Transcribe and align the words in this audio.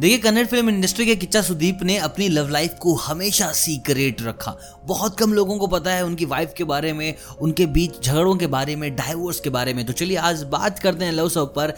देखिए, 0.00 0.18
Kannada 0.18 0.46
film 0.46 0.68
industry 0.68 1.06
के 1.06 1.16
किच्चा 1.16 1.42
सुदीप 1.42 1.78
ने 1.82 1.96
अपनी 1.98 2.28
लव 2.28 2.48
लाइफ 2.48 2.74
को 2.80 2.94
हमेशा 2.94 3.52
सीक्रेट 3.52 4.22
रखा। 4.22 4.56
बहुत 4.84 5.18
कम 5.18 5.32
लोगों 5.32 5.58
को 5.58 5.66
पता 5.66 5.90
है 5.90 6.04
उनकी 6.04 6.24
वाइफ 6.24 6.54
के 6.56 6.64
बारे 6.64 6.92
में, 6.92 7.14
उनके 7.40 7.66
बीच 7.66 8.04
झगड़ों 8.04 8.36
के 8.36 8.46
बारे 8.46 8.76
में 8.76 8.96
डाइवोर्स 8.96 9.40
के 9.40 9.50
बारे 9.50 9.74
में। 9.74 9.86
तो 9.86 9.92
चलिए, 9.92 10.16
आज 10.16 10.42
बात 10.42 10.78
करते 10.78 11.04
हैं 11.04 11.12
लव 11.12 11.28
सब 11.28 11.54
पर। 11.54 11.74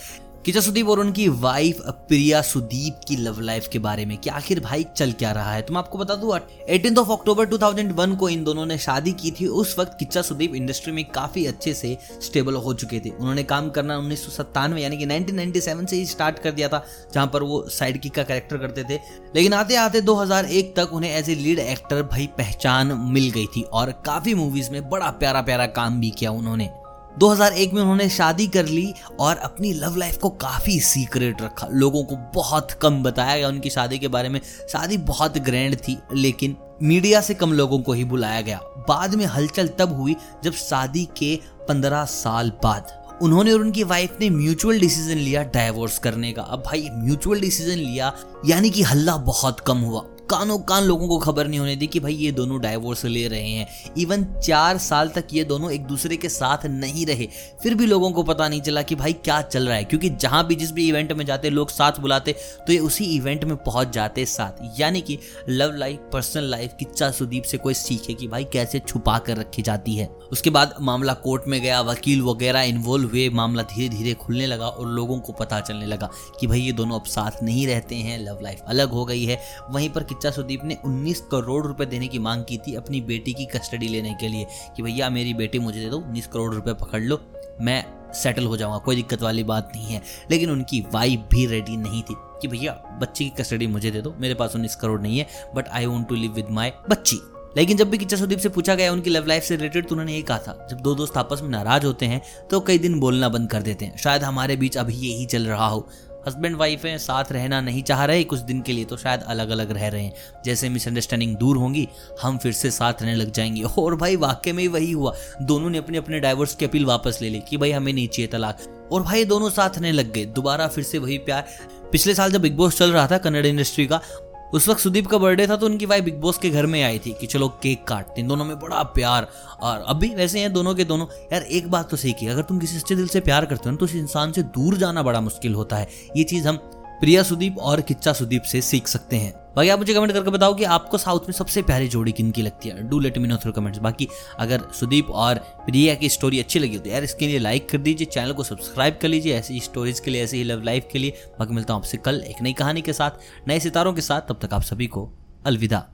किचा 0.49 0.61
सुदीप 0.61 0.89
और 0.89 1.01
उनकी 1.01 1.29
वाइफ 1.29 1.81
प्रिया 1.87 2.41
सुदीप 2.43 3.01
की 3.09 3.17
लव 3.17 3.41
लाइफ 3.41 3.67
के 3.69 3.79
बारे 3.79 4.05
में 4.07 4.17
कि 4.19 4.31
आखिर 4.31 4.61
भाई 4.61 4.87
चल 4.97 5.13
क्या 5.13 5.33
रहा 5.33 5.53
है? 5.53 5.63
तो 5.63 5.75
मैं 5.75 5.79
आपको 5.79 5.99
बता 5.99 6.15
दूँ 6.15 6.39
एटीन 6.69 6.99
ऑफ़ 6.99 7.11
अक्टूबर 7.13 7.47
2001 7.47 8.17
को 8.17 8.29
इन 8.29 8.45
दोनों 8.45 8.65
ने 8.67 8.79
शादी 8.79 9.13
की 9.13 9.31
थी। 9.31 9.47
उस 9.47 9.79
वक्त 9.79 9.97
किच्चा 9.99 10.23
सुदीप 10.23 10.55
इंडस्ट्री 10.55 10.93
में 10.93 11.05
काफ़ी 11.05 11.45
अच्छे 11.47 11.75
से 11.75 11.97
स्टेबल 12.23 12.55
हो 12.55 12.75
चुके 12.75 13.01
थे। 13.01 13.11
उन्होंने 13.11 13.43
काम 13.43 13.71
करना 13.71 13.99
उन्नीस 13.99 14.41
यानी 14.79 14.97
कि 14.97 15.07
1997 15.07 15.87
से 15.87 15.97
ही 15.97 16.07
स्टार्ट 16.07 16.39
कर 16.39 16.51
दिया 16.51 16.69
था, 16.69 16.85
जहाँ 17.15 17.27
पर 17.27 17.43
वो 17.43 17.65
साइड 17.69 18.01
किक 18.01 18.15
का 18.15 18.23
कैरेक्टर 18.23 18.57
करते 18.57 18.85
थे। 18.85 19.01
लेकिन 19.37 19.53
आते 19.53 19.77
आते 19.77 20.01
2001 20.01 20.75
तक 20.77 20.93
उन्हें 20.93 21.11
एज 21.11 21.31
ए 21.31 21.35
लीड 21.35 21.59
एक्टर 21.59 22.03
भाई 22.03 22.27
पहचान 22.39 22.99
मिल 23.13 23.31
गई 23.31 23.47
थी 23.47 23.63
और 23.63 23.93
काफ़ी 24.07 24.35
मूवीज़ 24.35 24.71
में 24.71 24.89
बड़ा 24.91 25.11
प्यारा 25.11 25.41
प्यारा 25.41 25.67
काम 25.67 26.01
भी 26.01 26.11
किया 26.11 26.31
उन्होंने। 26.31 26.71
2001 27.19 27.73
में 27.75 27.83
उन्होंने 27.83 28.09
शादी 28.09 28.47
कर 28.47 28.67
ली 28.67 28.95
और 29.21 29.37
अपनी 29.37 29.73
लव 29.73 29.97
लाइफ 29.97 30.17
को 30.17 30.29
काफ़ी 30.29 30.81
सीक्रेट 30.81 31.43
रखा। 31.43 31.69
लोगों 31.73 32.05
को 32.05 32.17
बहुत 32.35 32.73
कम 32.73 33.03
बताया 33.03 33.37
गया 33.37 33.49
उनकी 33.49 33.71
शादी 33.71 33.99
के 33.99 34.09
बारे 34.09 34.29
में। 34.29 34.41
शादी 34.73 34.97
बहुत 34.97 35.39
ग्रैंड 35.39 35.77
थी, 35.77 35.99
लेकिन 36.15 36.57
मीडिया 36.83 37.21
से 37.21 37.35
कम 37.35 37.53
लोगों 37.53 37.79
को 37.79 37.93
ही 37.93 38.05
बुलाया 38.05 38.41
गया। 38.41 38.61
बाद 38.89 39.15
में 39.15 39.27
हलचल 39.27 39.69
तब 39.69 39.97
हुई 39.97 40.17
जब 40.45 40.53
शादी 40.53 41.09
के 41.19 41.39
15 41.69 42.05
साल 42.05 42.51
बाद। 42.51 43.19
उन्होंने 43.23 43.53
और 43.53 43.61
उनकी 43.61 43.83
वाइफ 43.83 44.17
ने 44.21 44.31
म्यूचुअल 44.31 44.81
डिसीज़न 44.81 45.17
लिया 45.17 45.43
डाइवोर्स 45.43 45.99
करने 45.99 46.33
का। 46.33 46.43
अब 46.43 46.63
भाई 46.67 46.89
म्यूचुअल 46.93 47.41
डिसीज़न 47.41 47.79
लिया, 47.79 48.13
यानी 48.47 48.71
कि 48.71 48.83
हल्ला 48.83 49.17
बहुत 49.17 49.61
कम 49.61 49.79
हुआ। 49.79 50.05
कानों 50.31 50.59
कान 50.61 50.85
लोगों 50.85 51.07
को 51.09 51.19
खबर 51.19 51.47
नहीं 51.49 51.59
होने 51.61 51.75
दी 51.77 51.87
कि 51.87 52.01
भाई 52.01 52.15
ये 52.15 52.31
दोनों 52.33 52.61
डाइवोर्स 52.61 53.05
ले 53.05 53.27
रहे 53.29 53.51
हैं। 53.51 53.93
इवन 53.99 54.25
चार 54.37 54.79
साल 54.79 55.09
तक 55.09 55.27
ये 55.33 55.45
दोनों 55.45 55.71
एक 55.73 55.85
दूसरे 55.85 56.17
के 56.17 56.29
साथ 56.29 56.67
नहीं 56.67 57.05
रहे। 57.07 57.29
फिर 57.63 57.75
भी 57.75 57.87
लोगों 57.87 58.11
को 58.13 58.23
पता 58.23 58.49
नहीं 58.49 58.61
चला 58.61 58.83
कि 58.83 58.95
भाई 58.95 59.13
क्या 59.15 59.41
चल 59.43 59.69
रहा 59.69 59.77
है, 59.77 59.85
क्योंकि 59.85 60.11
जहाँ 60.11 60.47
भी 60.47 60.55
जिस 60.55 60.73
भी 60.73 60.89
इवेंट 60.89 61.13
में 61.13 61.25
जाते, 61.27 61.51
लोग 61.51 61.71
साथ 61.71 62.01
बुलाते 62.01 62.33
तो 62.67 62.73
ये 62.73 62.79
उसी 62.81 63.05
इवेंट 63.07 63.45
में 63.45 63.57
पहुँच 63.59 63.93
जाते 63.93 64.25
साथ। 64.27 64.81
यानी 64.81 65.01
कि 65.01 65.19
love 65.49 65.77
life 65.77 66.09
personal 66.13 66.51
life 66.51 66.75
Kichcha 66.79 67.11
Sudeep 67.11 67.45
से 67.45 67.59
कोई 67.59 67.75
सीखे 67.75 68.15
कि 68.15 68.29
भाई 68.29 68.45
कैसे 68.53 68.79
छुपा 68.81 69.19
कर 69.19 69.37
रखी 69.37 69.63
जाती 69.63 69.95
है। 69.97 70.07
उसके 70.33 70.51
बाद 70.51 70.75
मामला 70.81 71.15
कोर्ट 71.17 71.49
में 71.49 71.61
गया, 71.61 71.81
वकील 71.83 72.23
वगैरह 72.23 72.63
इन्वॉल्व 72.65 73.09
हुए, 73.09 73.29
मामला 73.31 73.63
धीरे 73.65 73.89
धीरे 73.89 74.15
खुलने 74.17 74.47
लगा 74.47 74.69
और 74.69 74.89
लोगों 74.89 75.19
को 75.21 75.33
पता 75.35 75.61
चलने 75.61 75.87
लगा 75.87 76.11
कि 76.41 76.47
भाई 76.47 76.61
ये 76.61 76.73
दोनों 76.73 77.01
अब 77.01 77.07
साथ 77.07 77.43
नहीं 77.43 77.67
रहते 77.67 77.97
हैं 77.97 78.19
लव 78.21 78.39
लाइफ 78.43 78.63
अलग 78.69 78.91
हो 78.91 79.05
गई 79.05 79.25
है। 79.25 79.41
वहीं 79.71 79.91
पर 79.91 80.03
किच्चा 80.19 80.31
सुदीप 80.31 80.61
ने 80.65 80.77
19 80.87 81.21
करोड़ 81.31 81.67
रुपए 81.67 81.85
देने 81.87 82.07
की 82.09 82.19
मांग 82.19 82.43
की 82.45 82.57
थी 82.59 82.75
अपनी 82.75 83.01
बेटी 83.01 83.33
की 83.33 83.45
कस्टडी 83.47 83.89
लेने 83.89 84.15
के 84.21 84.29
लिए 84.29 84.47
कि 84.77 84.83
भैया, 84.83 85.11
मेरी 85.11 85.35
बेटी 85.35 85.59
मुझे 85.59 85.81
दे 85.81 85.91
दो, 85.91 85.99
उन्नीस 85.99 86.27
करोड़ 86.27 86.55
रुपए 86.55 86.73
पकड़ 86.75 87.01
लो, 87.01 87.21
मैं 87.61 87.85
सेटल 88.15 88.45
हो 88.45 88.57
जाऊँगा, 88.57 88.79
कोई 88.79 88.97
दिक्कत 88.97 89.23
वाली 89.23 89.45
बात 89.45 89.73
नहीं 89.77 89.87
है। 89.87 90.03
लेकिन 90.31 90.51
उनकी 90.51 90.81
वाइफ 90.93 91.21
भी 91.31 91.47
रेडी 91.47 91.77
नहीं 91.77 92.03
थी 92.03 92.15
कि 92.43 92.49
भैया, 92.49 92.73
बच्ची 93.01 93.25
की 93.25 93.43
कस्टडी 93.43 93.67
मुझे 93.67 93.91
दे 93.91 94.01
दो, 94.01 94.15
मेरे 94.19 94.35
पास 94.35 94.55
उन्नीस 94.55 94.77
करोड़ 94.77 95.01
नहीं 95.01 95.19
है 95.19 95.27
but 95.55 95.69
I 95.69 95.87
want 95.87 96.09
to 96.09 96.15
live 96.15 96.33
with 96.33 96.47
my 96.51 96.73
बच्ची। 96.91 97.21
लेकिन 97.57 97.77
जब 97.77 97.91
भी 97.91 97.99
किच्चा 97.99 98.17
सुदीप 98.17 98.39
से 98.39 98.49
पूछा 98.49 98.75
गया 98.75 98.93
उनकी 98.93 99.11
लव 99.11 99.27
लाइफ 99.27 99.45
से 99.45 99.57
रिलेटेड 99.57 99.87
तो 99.89 99.95
उन्होंने 99.95 100.15
ये 100.15 100.23
कहा 100.23 100.39
था, 100.39 100.67
जब 100.71 100.77
दो 100.79 100.95
दोस्त 100.95 101.17
आपस 101.17 101.41
में 101.43 101.49
नाराज़ 101.51 101.87
होते 101.87 102.07
हैं 102.07 102.21
तो 102.51 102.61
कई 102.61 102.79
दिन 102.79 102.99
बोलना 103.01 103.29
बंद 103.29 103.51
कर 103.51 103.63
देते 103.63 103.85
हैं। 103.85 103.97
शायद 103.99 104.23
हमारे 104.23 104.57
बीच 104.57 104.77
अभी 104.77 104.95
यही 104.95 105.27
चल 105.27 105.47
रहा 105.47 105.67
हो। 105.67 105.89
हस्बैंड 106.27 106.57
वाइफ 106.57 106.85
हैं, 106.85 106.99
साथ 106.99 107.25
रहना 107.33 107.61
नहीं 107.61 107.83
चाह 107.83 108.05
रहे 108.05 108.25
कुछ 108.25 108.41
दिन 108.41 108.61
के 108.61 108.73
लिए 108.73 108.85
तो 108.85 108.97
शायद 108.97 109.21
अलग 109.21 109.49
अलग 109.49 109.71
रह 109.71 109.89
रहे 109.89 110.03
हैं। 110.03 110.15
जैसे 110.45 110.69
मिसअंडरस्टैंडिंग 110.69 111.37
दूर 111.37 111.57
होंगी, 111.57 111.89
हम 112.23 112.39
फिर 112.39 112.53
से 112.53 112.71
साथ 112.71 112.95
रहने 113.01 113.15
लग 113.15 113.33
जाएँगे। 113.33 113.63
और 113.63 113.97
भाई 113.97 114.17
वाक्य 114.17 114.53
में 114.53 114.69
वही 114.69 114.93
हुआ। 114.93 115.17
दोनों 115.43 115.71
ने 115.71 115.79
अपने 115.79 115.99
अपने 115.99 116.21
डाइवर्स 116.21 116.55
की 116.55 116.65
अपील 116.65 116.85
वापस 116.85 117.19
ले 117.23 117.31
ली 117.31 117.41
कि 117.41 117.57
भाई, 117.57 117.71
हमें 117.71 117.93
नहीं 117.93 118.09
चाहिए 118.09 118.27
तलाक। 118.27 118.89
और 118.93 119.03
भाई 119.03 119.25
दोनों 119.25 119.51
साथ 119.51 119.71
रहने 119.71 119.93
लग 119.93 120.13
गए। 120.13 120.25
दोबारा 120.25 120.69
फिर 120.69 120.85
से 120.85 120.99
वही 120.99 121.19
प्यार। 121.19 121.47
पिछले 121.93 122.15
साल 122.15 122.33
जब 122.33 122.41
बिग 122.41 122.57
बॉस 122.57 122.79
चल 122.79 122.93
रहा 122.93 123.07
था 123.07 123.19
कन्नड़ 123.19 123.47
इंडस्ट्री 123.47 123.87
का 123.87 124.01
उस 124.55 124.69
वक्त 124.69 124.81
सुदीप 124.81 125.07
का 125.07 125.19
बर्थडे 125.19 125.47
था 125.47 125.57
तो 125.57 125.67
उनकी 125.67 125.87
वाइफ 125.87 126.05
बिग 126.05 126.21
बॉस 126.21 126.39
के 126.39 126.51
घर 126.51 126.67
में 126.67 126.83
आई 126.83 126.99
थी 126.99 127.13
कि 127.13 127.27
चलो 127.27 127.49
केक 127.63 127.85
काटते 127.85 128.21
हैं। 128.21 128.29
दोनों 128.29 128.45
में 128.45 128.59
बड़ा 128.59 128.83
प्यार 128.83 129.29
और 129.61 129.85
अभी 129.89 130.09
वैसे 130.09 130.41
हैं 130.41 130.53
दोनों 130.53 130.75
के 130.75 130.85
दोनों। 130.85 131.07
यार, 131.33 131.43
एक 131.43 131.71
बात 131.71 131.91
तो 131.91 131.97
सही 131.97 132.13
की, 132.13 132.27
अगर 132.27 132.43
तुम 132.43 132.59
किसी 132.59 132.79
सच्चे 132.79 132.95
दिल 132.95 133.09
से 133.09 133.21
प्यार 133.21 133.45
करते 133.45 133.63
हो 133.65 133.71
ना 133.71 133.77
तो 133.77 133.85
उस 133.85 133.95
इंसान 133.95 134.33
से 134.33 134.43
दूर 134.43 134.77
जाना 134.77 135.03
बड़ा 135.03 135.21
मुश्किल 135.21 135.55
होता 135.55 135.77
है। 135.77 135.89
ये 136.17 136.25
चीज़ 136.25 136.49
हम 136.49 136.57
प्रिया 137.01 137.23
सुदीप 137.23 137.59
और 137.59 137.81
किच्चा 137.81 138.13
सुदीप 138.13 138.43
से 138.43 138.61
सीख 138.61 138.87
सकते 138.89 139.17
हैं। 139.17 139.33
बाकी 139.57 139.69
आप 139.69 139.79
मुझे 139.79 139.95
कमेंट 139.95 140.13
करके 140.13 140.31
बताओ 140.31 140.55
कि 140.55 140.65
आपको 140.67 140.99
साउथ 140.99 141.21
में 141.21 141.33
सबसे 141.33 141.63
प्यारी 141.63 141.89
जोड़ी 141.89 142.13
किन 142.13 142.31
की 142.31 142.43
लगती 142.43 142.69
है। 142.69 142.89
Do 142.89 142.99
let 143.01 143.19
me 143.19 143.29
know 143.29 143.37
through 143.37 143.53
comments 143.53 143.79
बाकी 143.79 144.09
अगर 144.39 144.63
सुदीप 144.75 145.11
और 145.11 145.39
प्रिया 145.67 145.95
की 145.95 146.09
स्टोरी 146.09 146.41
अच्छी 146.41 146.59
लगी 146.59 146.77
हो 146.77 146.83
तो 146.83 146.91
यार 146.91 147.05
इसके 147.05 147.27
लिए 147.27 147.39
लाइक 147.39 147.69
कर 147.69 147.79
दीजिए 147.79 148.07
चैनल 148.07 148.33
को 148.33 148.45
सब्सक्राइब 148.45 148.99
कर 149.03 149.09
लीजिए, 149.09 149.35
ऐसी 149.35 149.61
स्टोरीज 149.61 150.01
के 150.01 150.11
लिए, 150.11 150.25
ऐसी 150.25 150.37
ही 150.37 150.45
लव 150.45 150.63
लाइफ 150.63 150.89
के 150.93 150.99
लिए। 150.99 151.15
बाकी 151.39 151.55
मिलता 151.55 151.75
हूँ 151.75 151.83
आपसे 151.83 151.99
कल 151.99 152.21
एक 152.21 152.43
नई 152.43 152.53
कहानी 152.53 152.83
के 152.83 152.93
साथ, 152.93 153.11
नए 153.49 153.61
सितारों 153.61 153.93
के 153.93 154.01
साथ। 154.01 154.29
तब 154.29 154.39
तक 154.43 154.55
आप 154.55 154.63
सभी 154.63 154.87
को 154.87 155.11
अलविदा। 155.47 155.87